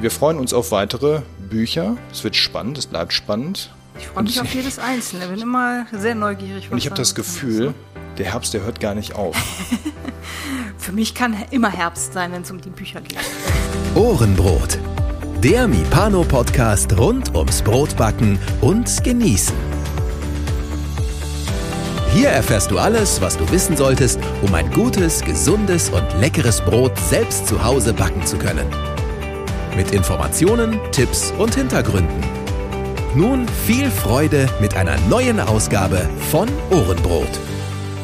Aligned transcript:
wir 0.00 0.10
freuen 0.10 0.38
uns 0.38 0.52
auf 0.52 0.70
weitere 0.72 1.22
Bücher. 1.38 1.96
Es 2.12 2.24
wird 2.24 2.36
spannend, 2.36 2.78
es 2.78 2.86
bleibt 2.86 3.12
spannend. 3.12 3.70
Ich 3.98 4.06
freue 4.06 4.24
mich 4.24 4.40
auf 4.40 4.54
jedes 4.54 4.78
einzelne, 4.78 5.26
bin 5.28 5.40
immer 5.40 5.86
sehr 5.92 6.14
neugierig. 6.14 6.70
Und 6.70 6.78
ich 6.78 6.86
habe 6.86 6.96
das 6.96 7.14
Gefühl, 7.14 7.74
der 8.18 8.32
Herbst, 8.32 8.54
der 8.54 8.62
hört 8.62 8.80
gar 8.80 8.94
nicht 8.94 9.14
auf. 9.14 9.36
Für 10.78 10.92
mich 10.92 11.14
kann 11.14 11.36
immer 11.50 11.70
Herbst 11.70 12.12
sein, 12.12 12.32
wenn 12.32 12.42
es 12.42 12.50
um 12.50 12.60
die 12.60 12.70
Bücher 12.70 13.00
geht. 13.00 13.18
Ohrenbrot. 13.94 14.78
Der 15.42 15.68
Mipano-Podcast 15.68 16.96
rund 16.98 17.34
ums 17.34 17.62
Brotbacken 17.62 18.38
und 18.60 19.02
Genießen. 19.04 19.54
Hier 22.12 22.28
erfährst 22.28 22.70
du 22.70 22.78
alles, 22.78 23.20
was 23.20 23.36
du 23.36 23.50
wissen 23.50 23.76
solltest, 23.76 24.18
um 24.42 24.52
ein 24.54 24.70
gutes, 24.72 25.22
gesundes 25.22 25.90
und 25.90 26.06
leckeres 26.20 26.60
Brot 26.60 26.98
selbst 26.98 27.46
zu 27.46 27.62
Hause 27.62 27.92
backen 27.92 28.26
zu 28.26 28.36
können. 28.36 28.66
Mit 29.76 29.92
Informationen, 29.92 30.80
Tipps 30.92 31.32
und 31.38 31.54
Hintergründen. 31.54 32.22
Nun 33.14 33.46
viel 33.66 33.90
Freude 33.90 34.48
mit 34.60 34.76
einer 34.76 34.96
neuen 35.08 35.40
Ausgabe 35.40 36.08
von 36.30 36.48
Ohrenbrot. 36.70 37.49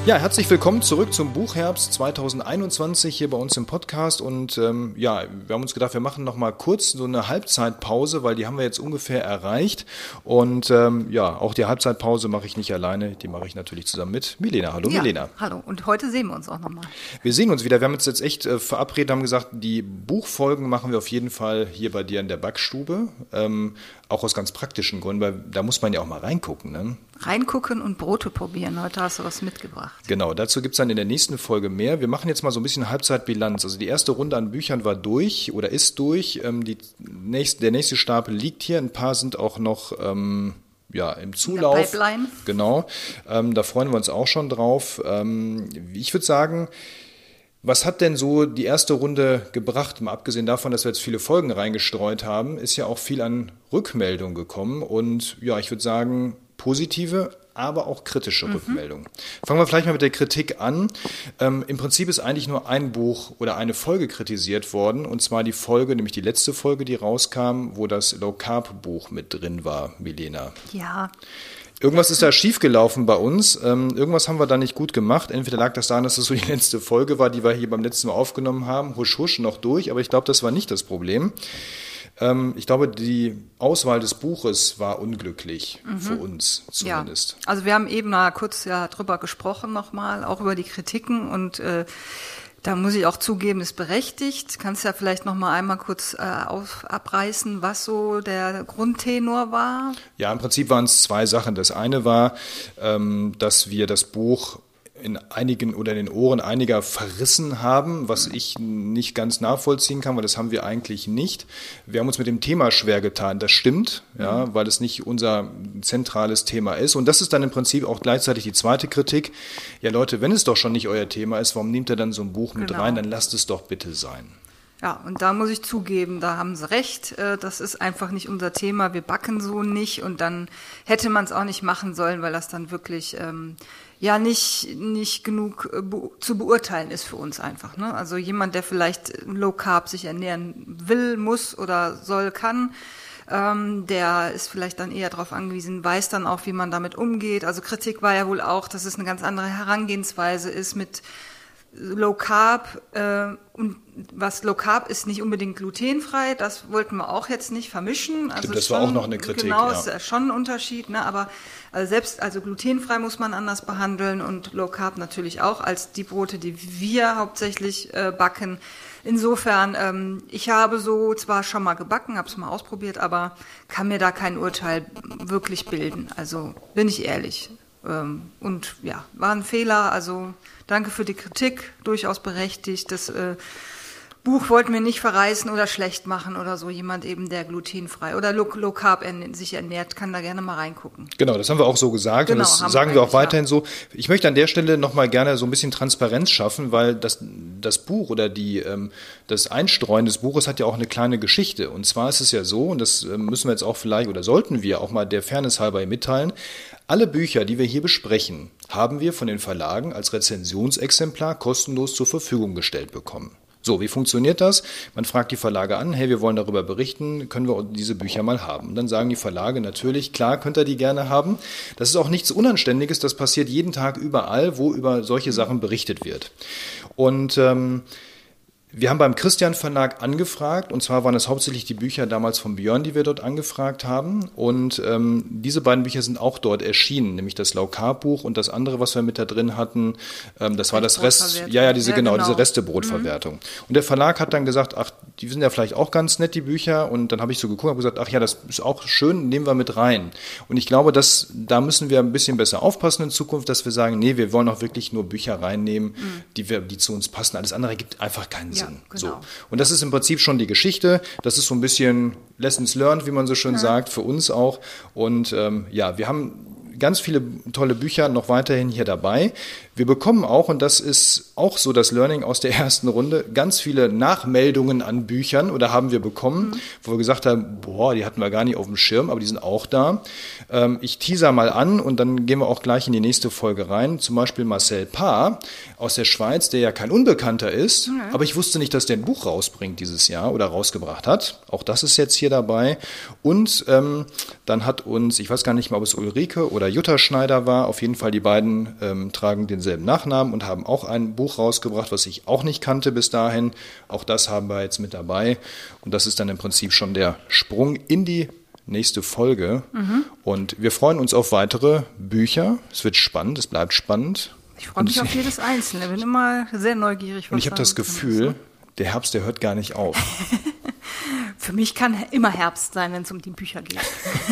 Ja, 0.07 0.19
herzlich 0.19 0.49
willkommen 0.49 0.83
zurück 0.83 1.13
zum 1.13 1.33
Buchherbst 1.33 1.93
2021 1.95 3.19
hier 3.19 3.29
bei 3.29 3.37
uns 3.37 3.57
im 3.57 3.67
Podcast. 3.67 4.21
Und 4.21 4.57
ähm, 4.57 4.95
ja, 4.97 5.25
wir 5.49 5.53
haben 5.53 5.63
uns 5.63 5.75
gedacht, 5.75 5.95
wir 5.95 6.01
machen 6.01 6.23
noch 6.23 6.37
mal 6.37 6.53
kurz 6.53 6.93
so 6.93 7.03
eine 7.03 7.27
Halbzeitpause, 7.27 8.23
weil 8.23 8.37
die 8.37 8.47
haben 8.47 8.57
wir 8.57 8.63
jetzt 8.63 8.79
ungefähr 8.79 9.25
erreicht. 9.25 9.85
Und 10.23 10.71
ähm, 10.71 11.11
ja, 11.11 11.37
auch 11.37 11.55
die 11.55 11.65
Halbzeitpause 11.65 12.29
mache 12.29 12.47
ich 12.47 12.57
nicht 12.57 12.73
alleine, 12.73 13.17
die 13.17 13.27
mache 13.27 13.49
ich 13.49 13.57
natürlich 13.57 13.89
zusammen 13.89 14.13
mit 14.13 14.37
Milena. 14.39 14.75
Hallo 14.75 14.89
ja, 14.91 15.03
Milena. 15.03 15.29
Hallo, 15.41 15.61
und 15.67 15.87
heute 15.87 16.09
sehen 16.09 16.29
wir 16.29 16.37
uns 16.37 16.49
auch 16.49 16.61
nochmal. 16.61 16.85
Wir 17.23 17.33
sehen 17.33 17.51
uns 17.51 17.65
wieder. 17.65 17.81
Wir 17.81 17.87
haben 17.87 17.95
uns 17.95 18.07
jetzt 18.07 18.21
echt 18.21 18.47
äh, 18.47 18.61
verabredet, 18.61 19.11
haben 19.11 19.23
gesagt, 19.23 19.49
die 19.51 19.83
Buchfolgen 19.83 20.69
machen 20.69 20.93
wir 20.93 20.99
auf 20.99 21.09
jeden 21.09 21.31
Fall 21.31 21.67
hier 21.67 21.91
bei 21.91 22.05
dir 22.05 22.21
in 22.21 22.29
der 22.29 22.37
Backstube. 22.37 23.09
Ähm, 23.33 23.75
auch 24.09 24.23
aus 24.23 24.35
ganz 24.35 24.53
praktischen 24.53 25.01
Gründen, 25.01 25.21
weil 25.21 25.45
da 25.51 25.65
muss 25.65 25.83
man 25.83 25.93
ja 25.93 26.01
auch 26.01 26.07
mal 26.07 26.21
reingucken. 26.21 26.71
Ne? 26.71 26.97
Reingucken 27.21 27.81
und 27.81 27.99
Brote 27.99 28.31
probieren. 28.31 28.83
Heute 28.83 29.01
hast 29.01 29.19
du 29.19 29.25
was 29.25 29.43
mitgebracht. 29.43 30.07
Genau, 30.07 30.35
dazu 30.35 30.63
gibt 30.63 30.75
es 30.75 30.77
dann 30.77 30.91
in 30.91 30.97
der 30.97 31.05
nächsten 31.05 31.39
Folge 31.39 31.69
mehr. 31.69 32.01
Wir 32.01 32.09
machen 32.09 32.29
jetzt 32.29 32.43
mal 32.43 32.51
so 32.51 32.61
ein 32.61 32.63
bisschen 32.63 32.91
Halbzeitbilanz. 32.91 33.65
Also 33.65 33.79
die 33.79 33.87
erste 33.87 34.13
Runde 34.13 34.37
an 34.37 34.51
Büchern 34.51 34.85
war 34.85 34.95
durch 34.95 35.53
oder 35.53 35.71
ist 35.71 35.99
durch. 35.99 36.41
Ähm, 36.45 36.65
die 36.65 36.79
nächste, 36.99 37.63
der 37.63 37.71
nächste 37.71 37.97
Stapel 37.97 38.35
liegt 38.35 38.63
hier. 38.63 38.79
Ein 38.79 38.91
paar 38.91 39.15
sind 39.15 39.39
auch 39.39 39.59
noch 39.59 39.93
ähm, 40.01 40.55
ja, 40.93 41.13
im 41.13 41.35
Zulauf. 41.35 41.77
Pipeline. 41.77 42.27
Genau, 42.45 42.87
ähm, 43.29 43.55
da 43.55 43.63
freuen 43.63 43.91
wir 43.91 43.97
uns 43.97 44.09
auch 44.09 44.27
schon 44.27 44.49
drauf. 44.49 45.03
Ähm, 45.05 45.69
ich 45.95 46.13
würde 46.15 46.25
sagen, 46.25 46.69
was 47.63 47.85
hat 47.85 48.01
denn 48.01 48.17
so 48.17 48.47
die 48.47 48.65
erste 48.65 48.93
Runde 48.93 49.49
gebracht? 49.53 50.01
Mal 50.01 50.13
abgesehen 50.13 50.47
davon, 50.47 50.71
dass 50.71 50.85
wir 50.85 50.91
jetzt 50.91 51.01
viele 51.01 51.19
Folgen 51.19 51.51
reingestreut 51.51 52.25
haben, 52.25 52.59
ist 52.59 52.77
ja 52.77 52.87
auch 52.87 52.99
viel 52.99 53.21
an 53.21 53.51
Rückmeldung 53.73 54.35
gekommen. 54.35 54.83
Und 54.83 55.37
ja, 55.41 55.59
ich 55.59 55.71
würde 55.71 55.83
sagen, 55.83 56.37
positive, 56.57 57.37
aber 57.55 57.87
auch 57.87 58.05
kritische 58.05 58.47
mhm. 58.47 58.55
Rückmeldungen. 58.55 59.07
Fangen 59.47 59.61
wir 59.61 59.67
vielleicht 59.67 59.87
mal 59.87 59.93
mit 59.93 60.03
der 60.03 60.11
Kritik 60.11 60.61
an. 60.61 60.89
Ähm, 61.41 61.65
Im 61.67 61.79
Prinzip 61.79 62.09
ist 62.09 62.19
eigentlich 62.21 62.49
nur 62.49 62.69
ein 62.69 62.93
Buch 62.93 63.33
oder 63.39 63.57
eine 63.57 63.75
Folge 63.75 64.09
kritisiert 64.09 64.73
worden, 64.73 65.07
und 65.07 65.23
zwar 65.23 65.43
die 65.43 65.53
Folge, 65.53 65.97
nämlich 65.97 66.13
die 66.13 66.21
letzte 66.21 66.53
Folge, 66.53 66.85
die 66.85 66.95
rauskam, 66.95 67.71
wo 67.75 67.87
das 67.87 68.17
Low 68.21 68.33
Carb 68.33 68.83
Buch 68.83 69.11
mit 69.11 69.33
drin 69.33 69.65
war, 69.65 69.95
Milena. 69.99 70.53
Ja. 70.73 71.11
Irgendwas 71.79 72.11
ist 72.11 72.23
da 72.23 72.33
schiefgelaufen 72.33 73.05
bei 73.05 73.17
uns. 73.17 73.59
Ähm, 73.63 73.91
irgendwas 73.95 74.29
haben 74.29 74.39
wir 74.39 74.47
da 74.47 74.57
nicht 74.57 74.75
gut 74.75 74.95
gemacht. 74.95 75.31
Entweder 75.31 75.59
lag 75.59 75.75
das 75.75 75.89
daran, 75.89 76.05
dass 76.05 76.15
es 76.15 76.17
das 76.17 76.27
so 76.27 76.35
die 76.35 76.51
letzte 76.51 76.81
Folge 76.81 77.19
war, 77.19 77.29
die 77.29 77.45
wir 77.45 77.53
hier 77.53 77.69
beim 77.69 77.83
letzten 77.83 78.09
Mal 78.09 78.15
aufgenommen 78.15 78.65
haben. 78.65 78.97
Husch, 78.97 79.19
husch, 79.19 79.39
noch 79.41 79.59
durch. 79.59 79.91
Aber 79.91 80.01
ich 80.01 80.09
glaube, 80.09 80.27
das 80.27 80.43
war 80.43 80.51
nicht 80.51 80.71
das 80.71 80.83
Problem. 80.83 81.35
Ähm, 82.19 82.55
ich 82.57 82.67
glaube, 82.67 82.89
die 82.89 83.37
Auswahl 83.59 84.01
des 84.01 84.15
Buches 84.15 84.79
war 84.79 84.99
unglücklich 84.99 85.83
mhm. 85.85 86.01
für 86.01 86.17
uns 86.17 86.63
zumindest. 86.71 87.33
Ja. 87.33 87.39
Also 87.47 87.65
wir 87.65 87.75
haben 87.75 87.89
eben 87.89 88.11
mal 88.11 88.31
kurz 88.31 88.65
ja 88.65 88.89
drüber 88.89 89.19
gesprochen 89.19 89.73
nochmal, 89.73 90.25
auch 90.25 90.41
über 90.41 90.55
die 90.55 90.65
Kritiken 90.65 91.31
und 91.31 91.61
äh, 91.61 91.85
da 92.67 92.75
muss 92.75 92.95
ich 92.95 93.07
auch 93.07 93.17
zugeben, 93.17 93.61
ist 93.61 93.75
berechtigt. 93.75 94.59
Kannst 94.59 94.83
ja 94.83 94.93
vielleicht 94.93 95.25
noch 95.25 95.37
mal 95.37 95.53
einmal 95.53 95.77
kurz 95.77 96.15
äh, 96.19 96.47
auf, 96.47 96.85
abreißen, 96.87 97.63
was 97.63 97.85
so 97.85 98.21
der 98.21 98.65
Grundtenor 98.65 99.53
war? 99.53 99.93
Ja, 100.17 100.33
im 100.33 100.39
Prinzip 100.39 100.69
waren 100.69 100.87
es 100.87 101.03
zwei 101.03 101.27
Sachen. 101.27 101.55
Das 101.55 101.71
eine 101.71 102.05
war, 102.05 102.35
ähm, 102.81 103.35
dass 103.39 103.71
wir 103.71 103.87
das 103.87 104.03
Buch 104.03 104.59
in 105.03 105.17
einigen 105.17 105.75
oder 105.75 105.93
in 105.93 106.07
den 106.07 106.09
Ohren 106.09 106.41
einiger 106.41 106.83
verrissen 106.83 107.63
haben, 107.63 108.09
was 108.09 108.27
ich 108.27 108.59
nicht 108.59 109.15
ganz 109.15 109.41
nachvollziehen 109.41 110.01
kann, 110.01 110.17
weil 110.17 110.23
das 110.23 110.37
haben 110.37 110.51
wir 110.51 110.65
eigentlich 110.65 111.07
nicht. 111.07 111.47
Wir 111.87 112.01
haben 112.01 112.07
uns 112.07 112.19
mit 112.19 112.27
dem 112.27 112.41
Thema 112.41 112.71
schwer 112.71 113.01
getan, 113.01 113.39
das 113.39 113.51
stimmt, 113.51 114.03
ja, 114.19 114.47
mhm. 114.47 114.55
weil 114.55 114.67
es 114.67 114.81
nicht 114.81 115.07
unser 115.07 115.51
zentrales 115.83 116.45
Thema 116.45 116.75
ist. 116.75 116.97
Und 116.97 117.07
das 117.07 117.21
ist 117.21 117.33
dann 117.33 117.43
im 117.43 117.51
Prinzip 117.51 117.85
auch 117.85 118.01
gleichzeitig 118.01 118.45
die 118.45 118.53
zweite 118.53 118.89
Kritik. 118.89 119.33
Ja, 119.81 119.91
Leute, 119.91 120.21
wenn 120.21 120.33
es 120.33 120.45
doch 120.45 120.57
schon 120.57 120.73
nicht 120.73 120.89
euer 120.89 121.09
Thema 121.09 121.39
ist, 121.39 121.55
warum 121.55 121.71
nehmt 121.71 121.91
ihr 121.91 121.97
dann 121.97 122.13
so 122.13 122.23
ein 122.23 122.33
Buch 122.33 122.55
mit 122.55 122.69
genau. 122.69 122.83
rein? 122.83 122.95
Dann 122.95 123.05
lasst 123.05 123.35
es 123.35 123.47
doch 123.47 123.63
bitte 123.63 123.95
sein. 123.95 124.27
Ja, 124.83 125.01
und 125.07 125.23
da 125.23 125.33
muss 125.33 125.49
ich 125.49 125.63
zugeben, 125.63 126.21
da 126.21 126.37
haben 126.37 126.55
Sie 126.55 126.71
recht. 126.71 127.13
Äh, 127.19 127.39
das 127.39 127.61
ist 127.61 127.81
einfach 127.81 128.11
nicht 128.11 128.29
unser 128.29 128.53
Thema. 128.53 128.93
Wir 128.93 129.01
backen 129.01 129.41
so 129.41 129.63
nicht 129.63 130.03
und 130.03 130.21
dann 130.21 130.49
hätte 130.85 131.09
man 131.09 131.25
es 131.25 131.33
auch 131.33 131.45
nicht 131.45 131.63
machen 131.63 131.95
sollen, 131.95 132.21
weil 132.21 132.33
das 132.33 132.49
dann 132.49 132.71
wirklich 132.71 133.17
ähm, 133.19 133.57
ja 133.99 134.19
nicht, 134.19 134.77
nicht 134.77 135.25
genug 135.25 135.71
äh, 135.73 135.83
be 135.83 136.11
zu 136.21 136.37
beurteilen 136.39 136.91
ist 136.91 137.05
für 137.05 137.17
uns 137.17 137.41
einfach. 137.41 137.77
Ne? 137.77 137.93
Also 137.95 138.17
jemand, 138.17 138.55
der 138.55 138.63
vielleicht 138.63 139.25
low 139.27 139.53
carb 139.53 139.89
sich 139.89 140.05
ernähren 140.05 140.65
will, 140.67 141.17
muss 141.17 141.57
oder 141.57 141.97
soll, 141.97 142.31
kann, 142.31 142.75
ähm, 143.31 143.87
der 143.87 144.33
ist 144.33 144.49
vielleicht 144.49 144.79
dann 144.81 144.93
eher 144.93 145.11
darauf 145.11 145.33
angewiesen, 145.33 145.83
weiß 145.83 146.09
dann 146.09 146.27
auch, 146.27 146.47
wie 146.47 146.53
man 146.53 146.71
damit 146.71 146.95
umgeht. 146.95 147.45
Also 147.45 147.61
Kritik 147.61 148.03
war 148.03 148.15
ja 148.15 148.27
wohl 148.27 148.41
auch, 148.41 148.69
dass 148.69 148.85
es 148.85 148.97
eine 148.97 149.05
ganz 149.05 149.23
andere 149.23 149.49
Herangehensweise 149.49 150.51
ist 150.51 150.77
mit 150.77 151.03
Low 151.79 152.15
Carb 152.15 152.81
äh, 152.93 153.37
und 153.53 153.77
was 154.13 154.43
Low 154.43 154.55
Carb 154.55 154.89
ist 154.89 155.07
nicht 155.07 155.23
unbedingt 155.23 155.57
glutenfrei, 155.57 156.35
das 156.35 156.71
wollten 156.71 156.97
wir 156.97 157.09
auch 157.09 157.29
jetzt 157.29 157.53
nicht 157.53 157.71
vermischen. 157.71 158.31
Also 158.31 158.45
Stimmt, 158.45 158.57
das 158.57 158.71
war 158.71 158.81
schon, 158.81 158.89
auch 158.91 158.93
noch 158.93 159.05
eine 159.05 159.19
Kritik. 159.19 159.45
Genau, 159.45 159.71
ja. 159.71 159.79
ist 159.79 160.07
schon 160.07 160.29
ein 160.29 160.31
Unterschied, 160.31 160.91
ne? 160.91 161.05
aber 161.05 161.31
also 161.73 161.89
selbst 161.89 162.23
also 162.23 162.41
glutenfrei 162.41 162.99
muss 162.99 163.19
man 163.19 163.35
anders 163.35 163.65
behandeln 163.65 164.21
und 164.21 164.53
Low 164.53 164.69
Carb 164.69 164.99
natürlich 164.99 165.41
auch 165.41 165.61
als 165.61 165.93
die 165.93 166.05
Brote, 166.05 166.39
die 166.39 166.81
wir 166.81 167.17
hauptsächlich 167.17 167.93
äh, 167.95 168.13
backen. 168.17 168.59
Insofern, 169.05 169.77
ähm, 169.79 170.23
ich 170.29 170.51
habe 170.51 170.79
so 170.79 171.15
zwar 171.15 171.43
schon 171.43 171.63
mal 171.63 171.75
gebacken, 171.75 172.19
habe 172.19 172.29
es 172.29 172.37
mal 172.37 172.49
ausprobiert, 172.49 172.99
aber 172.99 173.37
kann 173.69 173.89
mir 173.89 173.99
da 173.99 174.13
kein 174.13 174.39
Urteil 174.39 174.87
wirklich 175.19 175.67
bilden. 175.67 176.09
Also 176.17 176.55
bin 176.75 176.89
ich 176.89 177.05
ehrlich. 177.05 177.51
Ähm, 177.87 178.23
und 178.41 178.77
ja, 178.83 179.05
war 179.15 179.33
ein 179.33 179.43
Fehler. 179.43 179.93
Also 179.93 180.35
danke 180.67 180.91
für 180.91 181.05
die 181.05 181.15
Kritik, 181.15 181.73
durchaus 181.85 182.21
berechtigt. 182.21 182.91
Das 182.91 183.09
äh, 183.09 183.37
Buch 184.27 184.51
wollten 184.51 184.73
wir 184.73 184.81
nicht 184.81 184.99
verreißen 184.99 185.49
oder 185.53 185.69
schlecht 185.69 186.09
machen 186.09 186.37
oder 186.37 186.57
so. 186.57 186.69
Jemand 186.69 187.05
eben, 187.05 187.29
der 187.29 187.45
glutenfrei 187.45 188.17
oder 188.17 188.33
low, 188.33 188.49
low 188.55 188.73
carb 188.73 189.05
sich 189.33 189.55
ernährt, 189.55 189.95
kann 189.95 190.13
da 190.13 190.21
gerne 190.21 190.43
mal 190.43 190.57
reingucken. 190.57 191.09
Genau, 191.17 191.39
das 191.39 191.49
haben 191.49 191.61
wir 191.61 191.65
auch 191.65 191.77
so 191.77 191.93
gesagt 191.93 192.27
genau, 192.27 192.41
und 192.41 192.63
das 192.63 192.73
sagen 192.73 192.93
wir 192.93 193.03
auch 193.03 193.13
weiterhin 193.13 193.45
ja. 193.45 193.49
so. 193.49 193.63
Ich 193.95 194.09
möchte 194.09 194.27
an 194.27 194.35
der 194.35 194.49
Stelle 194.49 194.79
nochmal 194.79 195.09
gerne 195.09 195.37
so 195.37 195.47
ein 195.47 195.51
bisschen 195.51 195.71
Transparenz 195.71 196.31
schaffen, 196.31 196.73
weil 196.73 196.97
das, 196.97 197.19
das 197.61 197.79
Buch 197.79 198.11
oder 198.11 198.29
die, 198.29 198.59
ähm, 198.59 198.91
das 199.29 199.47
Einstreuen 199.47 200.07
des 200.07 200.19
Buches 200.19 200.49
hat 200.49 200.59
ja 200.59 200.67
auch 200.67 200.75
eine 200.75 200.87
kleine 200.87 201.21
Geschichte. 201.21 201.71
Und 201.71 201.87
zwar 201.87 202.09
ist 202.09 202.21
es 202.21 202.33
ja 202.33 202.43
so, 202.43 202.65
und 202.65 202.81
das 202.81 203.05
ähm, 203.05 203.27
müssen 203.27 203.47
wir 203.47 203.53
jetzt 203.53 203.63
auch 203.63 203.77
vielleicht 203.77 204.11
oder 204.11 204.25
sollten 204.25 204.61
wir 204.61 204.81
auch 204.81 204.91
mal 204.91 205.05
der 205.05 205.23
Fairness 205.23 205.61
halber 205.61 205.87
mitteilen, 205.87 206.33
alle 206.89 207.07
Bücher, 207.07 207.45
die 207.45 207.59
wir 207.59 207.67
hier 207.67 207.83
besprechen, 207.83 208.51
haben 208.69 209.01
wir 209.01 209.13
von 209.13 209.27
den 209.27 209.39
Verlagen 209.39 209.93
als 209.93 210.13
Rezensionsexemplar 210.13 211.37
kostenlos 211.39 211.95
zur 211.95 212.07
Verfügung 212.07 212.55
gestellt 212.55 212.93
bekommen. 212.93 213.33
So, 213.63 213.81
wie 213.81 213.89
funktioniert 213.89 214.41
das? 214.41 214.63
Man 214.95 215.05
fragt 215.05 215.33
die 215.33 215.37
Verlage 215.37 215.77
an, 215.77 215.93
hey, 215.93 216.09
wir 216.09 216.21
wollen 216.21 216.37
darüber 216.37 216.63
berichten, 216.63 217.29
können 217.29 217.49
wir 217.49 217.65
diese 217.65 217.97
Bücher 217.97 218.23
mal 218.23 218.47
haben? 218.47 218.77
dann 218.77 218.87
sagen 218.87 219.09
die 219.09 219.17
Verlage 219.17 219.61
natürlich, 219.61 220.13
klar, 220.13 220.39
könnt 220.39 220.57
ihr 220.57 220.65
die 220.65 220.77
gerne 220.77 221.09
haben. 221.09 221.39
Das 221.75 221.89
ist 221.89 221.97
auch 221.97 222.09
nichts 222.09 222.31
Unanständiges, 222.31 223.01
das 223.01 223.15
passiert 223.15 223.49
jeden 223.49 223.73
Tag 223.73 223.97
überall, 223.97 224.57
wo 224.57 224.73
über 224.73 225.03
solche 225.03 225.33
Sachen 225.33 225.59
berichtet 225.59 226.05
wird. 226.05 226.31
Und 226.95 227.37
ähm, 227.39 227.83
wir 228.79 228.91
haben 228.91 228.99
beim 228.99 229.15
Christian 229.15 229.55
Verlag 229.55 230.03
angefragt, 230.03 230.71
und 230.71 230.83
zwar 230.83 231.03
waren 231.03 231.15
es 231.15 231.29
hauptsächlich 231.29 231.65
die 231.65 231.73
Bücher 231.73 232.07
damals 232.07 232.39
von 232.39 232.57
Björn, 232.57 232.83
die 232.83 232.95
wir 232.95 233.05
dort 233.05 233.21
angefragt 233.21 233.87
haben. 233.87 234.29
Und 234.37 234.83
ähm, 234.85 235.25
diese 235.31 235.63
beiden 235.63 235.83
Bücher 235.83 236.03
sind 236.03 236.21
auch 236.21 236.37
dort 236.37 236.61
erschienen, 236.61 237.15
nämlich 237.15 237.35
das 237.35 237.55
Laukar-Buch 237.55 238.23
und 238.23 238.37
das 238.37 238.51
andere, 238.51 238.79
was 238.79 238.95
wir 238.95 239.01
mit 239.01 239.19
da 239.19 239.25
drin 239.25 239.57
hatten, 239.57 239.95
ähm, 240.41 240.59
das 240.59 240.75
war 240.75 240.83
das 240.83 241.01
Rest, 241.01 241.45
ja, 241.49 241.63
ja, 241.63 241.73
diese, 241.73 241.93
ja, 241.93 241.97
genau, 241.97 242.13
genau, 242.13 242.25
diese 242.25 242.37
Restebrotverwertung. 242.37 243.37
Mhm. 243.37 243.41
Und 243.69 243.75
der 243.77 243.83
Verlag 243.83 244.21
hat 244.21 244.35
dann 244.35 244.45
gesagt, 244.45 244.77
ach, 244.77 244.91
die 245.21 245.29
sind 245.29 245.41
ja 245.41 245.49
vielleicht 245.49 245.73
auch 245.73 245.91
ganz 245.91 246.19
nett, 246.19 246.35
die 246.35 246.43
Bücher. 246.43 246.93
Und 246.93 247.13
dann 247.13 247.23
habe 247.23 247.33
ich 247.33 247.39
so 247.39 247.49
geguckt 247.49 247.71
und 247.71 247.77
gesagt, 247.79 247.99
ach 247.99 248.11
ja, 248.11 248.21
das 248.21 248.37
ist 248.47 248.61
auch 248.61 248.87
schön, 248.87 249.31
nehmen 249.31 249.47
wir 249.47 249.55
mit 249.55 249.79
rein. 249.79 250.11
Und 250.49 250.59
ich 250.59 250.67
glaube, 250.67 250.93
dass 250.93 251.29
da 251.33 251.63
müssen 251.63 251.89
wir 251.89 252.01
ein 252.01 252.13
bisschen 252.13 252.37
besser 252.37 252.63
aufpassen 252.63 253.05
in 253.05 253.11
Zukunft, 253.11 253.49
dass 253.49 253.65
wir 253.65 253.73
sagen, 253.73 253.99
nee, 253.99 254.19
wir 254.19 254.35
wollen 254.35 254.51
auch 254.51 254.61
wirklich 254.61 254.93
nur 254.93 255.05
Bücher 255.05 255.41
reinnehmen, 255.41 255.93
mhm. 255.97 256.23
die, 256.37 256.51
wir, 256.51 256.61
die 256.61 256.77
zu 256.77 256.93
uns 256.93 257.09
passen. 257.09 257.39
Alles 257.39 257.55
andere 257.55 257.75
gibt 257.75 258.03
einfach 258.03 258.29
keinen 258.29 258.53
Sinn. 258.53 258.66
Ja, 258.66 258.66
genau. 258.89 259.13
so. 259.13 259.19
Und 259.51 259.61
das 259.61 259.71
ist 259.71 259.83
im 259.83 259.91
Prinzip 259.91 260.21
schon 260.21 260.39
die 260.39 260.47
Geschichte. 260.47 261.01
Das 261.23 261.39
ist 261.39 261.47
so 261.47 261.55
ein 261.55 261.61
bisschen 261.61 262.17
Lessons 262.39 262.75
learned, 262.75 263.07
wie 263.07 263.11
man 263.11 263.27
so 263.27 263.35
schön 263.35 263.55
ja. 263.55 263.59
sagt, 263.59 263.89
für 263.89 264.03
uns 264.03 264.31
auch. 264.31 264.61
Und 264.95 265.33
ähm, 265.33 265.67
ja, 265.71 265.99
wir 265.99 266.09
haben 266.09 266.57
ganz 266.79 267.01
viele 267.01 267.23
tolle 267.53 267.75
Bücher 267.75 268.09
noch 268.09 268.29
weiterhin 268.29 268.69
hier 268.69 268.85
dabei. 268.85 269.33
Wir 269.77 269.85
bekommen 269.85 270.25
auch, 270.25 270.49
und 270.49 270.63
das 270.63 270.81
ist 270.81 271.33
auch 271.37 271.59
so 271.59 271.75
das 271.75 271.91
Learning 271.91 272.25
aus 272.25 272.41
der 272.41 272.55
ersten 272.55 272.89
Runde, 272.89 273.27
ganz 273.35 273.61
viele 273.61 273.91
Nachmeldungen 273.91 274.81
an 274.81 275.07
Büchern 275.07 275.51
oder 275.51 275.71
haben 275.71 275.91
wir 275.91 276.01
bekommen, 276.01 276.49
mhm. 276.49 276.61
wo 276.83 276.93
wir 276.93 276.99
gesagt 276.99 277.27
haben, 277.27 277.59
boah, 277.61 277.95
die 277.95 278.07
hatten 278.07 278.19
wir 278.23 278.31
gar 278.31 278.45
nicht 278.45 278.57
auf 278.57 278.65
dem 278.65 278.79
Schirm, 278.79 279.11
aber 279.11 279.21
die 279.21 279.27
sind 279.27 279.43
auch 279.43 279.67
da. 279.67 280.03
Ähm, 280.51 280.79
ich 280.81 280.99
teaser 280.99 281.31
mal 281.31 281.51
an 281.51 281.79
und 281.79 282.01
dann 282.01 282.25
gehen 282.25 282.39
wir 282.39 282.49
auch 282.49 282.63
gleich 282.63 282.87
in 282.87 282.95
die 282.95 283.01
nächste 283.01 283.29
Folge 283.29 283.69
rein. 283.69 283.99
Zum 283.99 284.17
Beispiel 284.17 284.47
Marcel 284.47 284.87
Paar 284.87 285.41
aus 285.77 285.95
der 285.95 286.07
Schweiz, 286.07 286.49
der 286.49 286.61
ja 286.61 286.73
kein 286.73 286.91
Unbekannter 286.91 287.53
ist, 287.53 287.89
mhm. 287.89 288.01
aber 288.13 288.25
ich 288.25 288.35
wusste 288.35 288.59
nicht, 288.59 288.73
dass 288.73 288.87
der 288.87 288.97
ein 288.97 289.03
Buch 289.03 289.27
rausbringt 289.27 289.79
dieses 289.79 290.09
Jahr 290.09 290.33
oder 290.33 290.47
rausgebracht 290.47 291.07
hat. 291.07 291.43
Auch 291.51 291.63
das 291.63 291.83
ist 291.83 291.99
jetzt 291.99 292.15
hier 292.15 292.31
dabei. 292.31 292.79
Und 293.21 293.67
ähm, 293.69 294.07
dann 294.47 294.65
hat 294.65 294.87
uns, 294.87 295.19
ich 295.19 295.29
weiß 295.29 295.45
gar 295.45 295.53
nicht 295.53 295.71
mal, 295.71 295.77
ob 295.77 295.83
es 295.83 295.93
Ulrike 295.93 296.51
oder 296.51 296.67
Jutta 296.67 296.97
Schneider 296.97 297.45
war, 297.45 297.69
auf 297.69 297.83
jeden 297.83 297.95
Fall 297.95 298.11
die 298.11 298.21
beiden 298.21 298.75
ähm, 298.81 299.13
tragen 299.13 299.47
den 299.47 299.66
denselben 299.67 299.85
Nachnamen 299.85 300.33
und 300.33 300.45
haben 300.45 300.65
auch 300.65 300.85
ein 300.85 301.15
Buch 301.17 301.39
rausgebracht, 301.39 301.91
was 301.91 302.07
ich 302.07 302.27
auch 302.27 302.45
nicht 302.45 302.63
kannte 302.63 302.93
bis 302.93 303.11
dahin. 303.11 303.53
Auch 303.89 304.05
das 304.05 304.29
haben 304.29 304.49
wir 304.49 304.63
jetzt 304.63 304.79
mit 304.79 304.95
dabei. 304.95 305.39
Und 305.81 305.93
das 305.93 306.07
ist 306.07 306.21
dann 306.21 306.29
im 306.29 306.39
Prinzip 306.39 306.73
schon 306.73 306.95
der 306.95 307.17
Sprung 307.29 307.77
in 307.89 308.05
die 308.05 308.29
nächste 308.67 309.03
Folge. 309.03 309.65
Mhm. 309.73 310.05
Und 310.23 310.57
wir 310.59 310.71
freuen 310.71 310.99
uns 310.99 311.15
auf 311.15 311.33
weitere 311.33 311.83
Bücher. 311.99 312.59
Es 312.73 312.85
wird 312.85 312.97
spannend, 312.97 313.39
es 313.39 313.47
bleibt 313.47 313.73
spannend. 313.73 314.35
Ich 314.59 314.69
freue 314.69 314.85
mich 314.85 315.01
auf 315.01 315.15
jedes 315.15 315.39
Einzelne, 315.39 315.89
bin 315.89 316.01
immer 316.01 316.47
sehr 316.53 316.75
neugierig. 316.75 317.31
Und 317.31 317.39
ich 317.39 317.47
habe 317.47 317.57
das 317.57 317.75
Gefühl, 317.75 318.35
der 318.79 318.93
Herbst, 318.93 319.15
der 319.15 319.25
hört 319.25 319.41
gar 319.41 319.55
nicht 319.55 319.75
auf. 319.75 319.97
Für 321.47 321.53
mich 321.53 321.77
kann 321.77 321.95
immer 322.11 322.31
Herbst 322.31 322.75
sein, 322.75 322.93
wenn 322.93 323.03
es 323.03 323.13
um 323.13 323.23
die 323.23 323.31
Bücher 323.31 323.63
geht. 323.63 323.79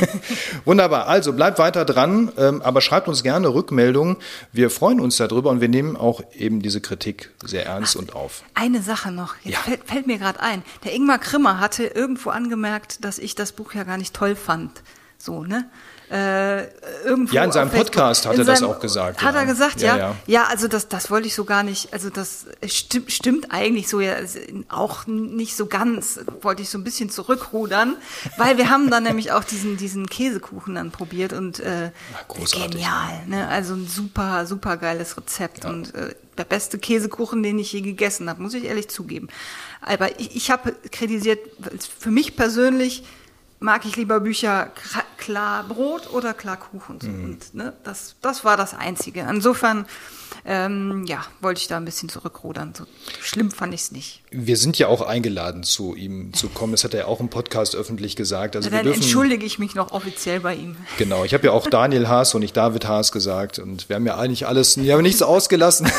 Wunderbar. 0.65 1.07
Also 1.07 1.33
bleibt 1.33 1.61
weiter 1.61 1.85
dran, 1.85 2.33
ähm, 2.37 2.61
aber 2.61 2.81
schreibt 2.81 3.07
uns 3.07 3.23
gerne 3.23 3.55
Rückmeldungen. 3.55 4.17
Wir 4.51 4.69
freuen 4.69 4.99
uns 4.99 5.19
darüber 5.19 5.51
und 5.51 5.61
wir 5.61 5.69
nehmen 5.69 5.97
auch 5.97 6.25
eben 6.33 6.61
diese 6.61 6.81
Kritik 6.81 7.31
sehr 7.45 7.67
ernst 7.67 7.95
Ach, 7.95 8.01
und 8.01 8.17
auf. 8.17 8.43
Eine 8.55 8.83
Sache 8.83 9.13
noch. 9.13 9.37
Jetzt 9.45 9.55
ja. 9.55 9.61
fällt, 9.61 9.85
fällt 9.85 10.07
mir 10.09 10.19
gerade 10.19 10.41
ein. 10.41 10.65
Der 10.83 10.93
Ingmar 10.93 11.21
Krimmer 11.21 11.61
hatte 11.61 11.85
irgendwo 11.85 12.31
angemerkt, 12.31 13.05
dass 13.05 13.21
ich 13.21 13.37
das 13.37 13.53
Buch 13.53 13.75
ja 13.75 13.85
gar 13.85 13.97
nicht 13.97 14.13
toll 14.13 14.35
fand. 14.35 14.83
So, 15.17 15.45
ne? 15.45 15.71
Äh, 16.11 16.65
irgendwo. 17.05 17.35
Ja, 17.35 17.45
in 17.45 17.53
seinem 17.53 17.71
Podcast 17.71 18.27
hat 18.27 18.37
er 18.37 18.45
das 18.45 18.63
auch 18.63 18.79
gesagt. 18.79 19.23
Hat 19.23 19.35
ja. 19.35 19.41
er 19.41 19.47
gesagt, 19.47 19.81
ja. 19.81 19.97
Ja, 19.97 19.97
ja. 19.97 20.17
ja 20.27 20.45
also 20.45 20.69
das, 20.69 20.89
das 20.89 21.11
wollte 21.11 21.27
ich 21.27 21.35
so 21.35 21.45
gar 21.45 21.63
nicht, 21.63 21.93
also 21.93 22.11
das 22.11 22.47
stimmt, 22.67 23.11
stimmt 23.11 23.53
eigentlich 23.53 23.89
so 23.89 24.01
ja 24.01 24.17
auch 24.69 25.07
nicht 25.07 25.57
so 25.57 25.67
ganz, 25.67 26.21
wollte 26.43 26.63
ich 26.63 26.69
so 26.69 26.79
ein 26.79 26.85
bisschen 26.85 27.11
zurückrudern, 27.11 27.97
weil 28.37 28.59
wir 28.59 28.69
haben 28.69 28.91
dann 28.91 29.03
nämlich 29.05 29.33
auch 29.33 29.45
diesen, 29.45 29.77
diesen 29.77 30.07
Käsekuchen 30.07 30.75
dann 30.75 30.91
probiert 30.91 31.33
und 31.33 31.61
äh, 31.61 31.91
genial, 32.53 33.27
ne? 33.27 33.49
Also 33.49 33.75
ein 33.75 33.87
super, 33.87 34.47
super 34.47 34.77
geiles 34.77 35.17
Rezept 35.17 35.65
und 35.65 35.95
äh, 35.95 36.15
der 36.37 36.45
beste 36.45 36.79
Käsekuchen, 36.79 37.43
den 37.43 37.59
ich 37.59 37.73
je 37.73 37.81
gegessen 37.81 38.29
habe, 38.29 38.43
muss 38.43 38.55
ich 38.55 38.65
ehrlich 38.65 38.89
zugeben. 38.89 39.29
Aber 39.81 40.19
ich, 40.19 40.37
ich 40.37 40.51
habe 40.51 40.75
kritisiert, 40.91 41.41
für 41.99 42.11
mich 42.11 42.37
persönlich, 42.37 43.05
mag 43.65 43.87
ich 43.87 43.97
lieber 43.97 44.21
Bücher 44.21 44.71
klar 45.17 45.65
Brot 45.65 46.13
oder 46.13 46.35
klar 46.35 46.59
Kuchen. 46.59 46.99
Mhm. 47.03 47.25
Und, 47.25 47.55
ne, 47.55 47.73
das, 47.83 48.17
das 48.21 48.45
war 48.45 48.57
das 48.57 48.75
Einzige. 48.75 49.27
Insofern 49.29 49.87
ähm, 50.47 51.05
ja, 51.07 51.25
wollte 51.41 51.61
ich 51.61 51.69
da 51.69 51.79
ein 51.79 51.87
bisschen 51.87 52.11
zurückrudern. 52.11 52.75
So 52.77 52.85
schlimm 53.23 53.51
fand 53.51 53.73
ich 53.73 53.81
es 53.81 53.93
nicht. 53.93 54.21
Wir 54.31 54.59
sind 54.59 54.79
ja 54.79 54.89
auch 54.89 55.01
eingeladen, 55.01 55.63
zu 55.63 55.95
ihm 55.95 56.35
zu 56.35 56.49
kommen. 56.49 56.73
Das 56.73 56.85
hat 56.85 56.93
er 56.93 57.01
ja 57.01 57.07
auch 57.07 57.21
im 57.21 57.31
Podcast 57.31 57.75
öffentlich 57.75 58.15
gesagt. 58.15 58.55
Also 58.55 58.69
dann 58.69 58.85
dürfen, 58.85 59.01
entschuldige 59.01 59.47
ich 59.47 59.59
mich 59.59 59.75
noch 59.75 59.93
offiziell 59.93 60.41
bei 60.41 60.55
ihm. 60.55 60.77
Genau, 60.99 61.25
ich 61.25 61.33
habe 61.33 61.47
ja 61.47 61.53
auch 61.53 61.67
Daniel 61.69 62.09
Haas 62.09 62.35
und 62.35 62.41
nicht 62.41 62.55
David 62.57 62.87
Haas 62.87 63.11
gesagt. 63.11 63.59
Und 63.59 63.89
wir 63.89 63.97
haben 63.97 64.07
ja 64.07 64.19
eigentlich 64.19 64.47
alles, 64.47 64.77
wir 64.77 64.93
haben 64.93 65.03
nichts 65.03 65.23
ausgelassen, 65.23 65.91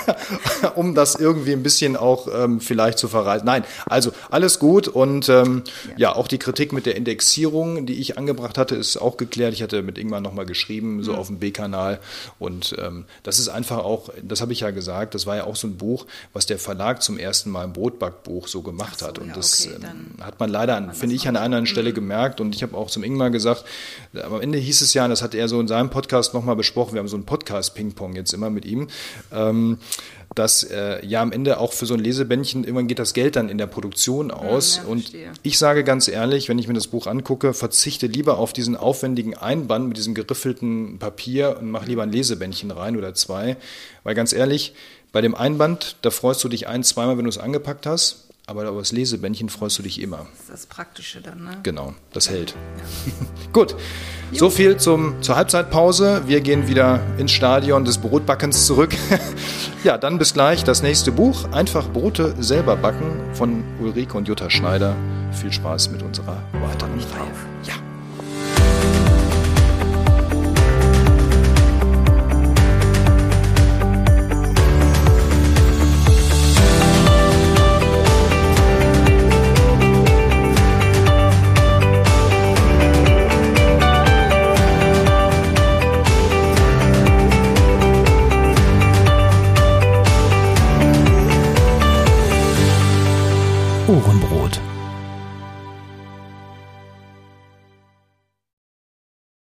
um 0.74 0.94
das 0.94 1.14
irgendwie 1.14 1.52
ein 1.52 1.62
bisschen 1.62 1.96
auch 1.96 2.28
ähm, 2.32 2.60
vielleicht 2.60 2.98
zu 2.98 3.08
verreisen. 3.08 3.46
Nein, 3.46 3.64
also 3.86 4.12
alles 4.30 4.58
gut. 4.58 4.88
Und 4.88 5.30
ähm, 5.30 5.62
ja. 5.88 6.10
ja. 6.10 6.16
auch 6.16 6.28
die 6.28 6.38
Kritik 6.38 6.74
mit 6.74 6.84
der 6.84 6.96
Indexierung, 6.96 7.86
die 7.86 7.94
ich 7.94 8.18
angebracht 8.18 8.58
hatte, 8.58 8.74
ist 8.74 8.98
auch 8.98 9.16
geklärt. 9.16 9.54
Ich 9.54 9.62
hatte 9.62 9.82
mit 9.82 9.96
Ingmar 9.96 10.20
nochmal 10.20 10.44
geschrieben, 10.44 11.02
so 11.02 11.12
mhm. 11.12 11.18
auf 11.18 11.26
dem 11.28 11.38
B-Kanal. 11.38 11.98
Und 12.38 12.76
ähm, 12.78 13.06
das 13.22 13.38
ist 13.38 13.48
einfach 13.48 13.69
auch, 13.78 14.10
das 14.22 14.40
habe 14.40 14.52
ich 14.52 14.60
ja 14.60 14.70
gesagt, 14.70 15.14
das 15.14 15.26
war 15.26 15.36
ja 15.36 15.44
auch 15.44 15.56
so 15.56 15.66
ein 15.66 15.76
Buch, 15.76 16.06
was 16.32 16.46
der 16.46 16.58
Verlag 16.58 17.02
zum 17.02 17.18
ersten 17.18 17.50
Mal 17.50 17.64
ein 17.64 17.72
Brotbackbuch 17.72 18.48
so 18.48 18.62
gemacht 18.62 19.00
so, 19.00 19.06
hat. 19.06 19.18
Und 19.18 19.28
ja, 19.28 19.34
das 19.34 19.66
okay, 19.66 19.76
ähm, 19.82 20.22
hat 20.24 20.40
man 20.40 20.50
leider, 20.50 20.92
finde 20.92 21.14
ich, 21.14 21.28
an 21.28 21.36
einer 21.36 21.44
anderen 21.44 21.66
Stelle 21.66 21.92
gemerkt. 21.92 22.40
Und 22.40 22.54
ich 22.54 22.62
habe 22.62 22.76
auch 22.76 22.90
zum 22.90 23.02
Ingmar 23.02 23.30
gesagt, 23.30 23.64
am 24.14 24.40
Ende 24.40 24.58
hieß 24.58 24.80
es 24.80 24.94
ja, 24.94 25.06
das 25.08 25.22
hat 25.22 25.34
er 25.34 25.48
so 25.48 25.60
in 25.60 25.68
seinem 25.68 25.90
Podcast 25.90 26.34
nochmal 26.34 26.56
besprochen, 26.56 26.94
wir 26.94 27.00
haben 27.00 27.08
so 27.08 27.16
ein 27.16 27.24
Podcast-Ping-Pong 27.24 28.14
jetzt 28.14 28.32
immer 28.32 28.50
mit 28.50 28.64
ihm. 28.64 28.88
Ähm, 29.32 29.78
dass 30.34 30.62
äh, 30.62 31.04
ja 31.04 31.22
am 31.22 31.32
Ende 31.32 31.58
auch 31.58 31.72
für 31.72 31.86
so 31.86 31.94
ein 31.94 32.00
Lesebändchen 32.00 32.62
irgendwann 32.62 32.86
geht 32.86 33.00
das 33.00 33.14
Geld 33.14 33.34
dann 33.34 33.48
in 33.48 33.58
der 33.58 33.66
Produktion 33.66 34.30
aus. 34.30 34.76
Ja, 34.76 34.82
ja, 34.82 34.88
und 34.88 35.12
ich 35.42 35.58
sage 35.58 35.82
ganz 35.82 36.06
ehrlich, 36.06 36.48
wenn 36.48 36.58
ich 36.58 36.68
mir 36.68 36.74
das 36.74 36.86
Buch 36.86 37.06
angucke, 37.06 37.52
verzichte 37.52 38.06
lieber 38.06 38.38
auf 38.38 38.52
diesen 38.52 38.76
aufwendigen 38.76 39.36
Einband 39.36 39.88
mit 39.88 39.96
diesem 39.96 40.14
geriffelten 40.14 40.98
Papier 40.98 41.58
und 41.60 41.70
mach 41.70 41.86
lieber 41.86 42.04
ein 42.04 42.12
Lesebändchen 42.12 42.70
rein 42.70 42.96
oder 42.96 43.12
zwei. 43.14 43.56
Weil 44.02 44.14
ganz 44.14 44.32
ehrlich, 44.32 44.74
bei 45.12 45.20
dem 45.20 45.34
Einband, 45.34 45.96
da 46.02 46.10
freust 46.10 46.42
du 46.44 46.48
dich 46.48 46.68
ein, 46.68 46.84
zweimal, 46.84 47.18
wenn 47.18 47.24
du 47.24 47.30
es 47.30 47.38
angepackt 47.38 47.86
hast. 47.86 48.26
Aber 48.46 48.68
über 48.68 48.80
das 48.80 48.90
Lesebändchen 48.90 49.48
freust 49.48 49.78
du 49.78 49.84
dich 49.84 50.00
immer. 50.00 50.26
Das 50.32 50.40
ist 50.40 50.50
das 50.50 50.66
Praktische 50.66 51.20
dann, 51.20 51.44
ne? 51.44 51.58
Genau, 51.62 51.94
das 52.12 52.30
hält. 52.30 52.56
Ja. 53.06 53.12
Gut, 53.52 53.76
so 54.32 54.50
viel 54.50 54.76
zum, 54.76 55.22
zur 55.22 55.36
Halbzeitpause. 55.36 56.22
Wir 56.26 56.40
gehen 56.40 56.66
wieder 56.66 57.00
ins 57.16 57.30
Stadion 57.30 57.84
des 57.84 57.98
Brotbackens 57.98 58.66
zurück. 58.66 58.96
ja, 59.84 59.98
dann 59.98 60.18
bis 60.18 60.34
gleich 60.34 60.64
das 60.64 60.82
nächste 60.82 61.12
Buch. 61.12 61.52
Einfach 61.52 61.88
Brote 61.92 62.34
selber 62.40 62.74
backen 62.74 63.20
von 63.34 63.62
Ulrike 63.80 64.16
und 64.16 64.26
Jutta 64.26 64.50
Schneider. 64.50 64.96
Viel 65.32 65.52
Spaß 65.52 65.90
mit 65.90 66.02
unserer 66.02 66.42
weiteren 66.54 66.98
Reihe. 66.98 67.30
Ja. 67.62 67.74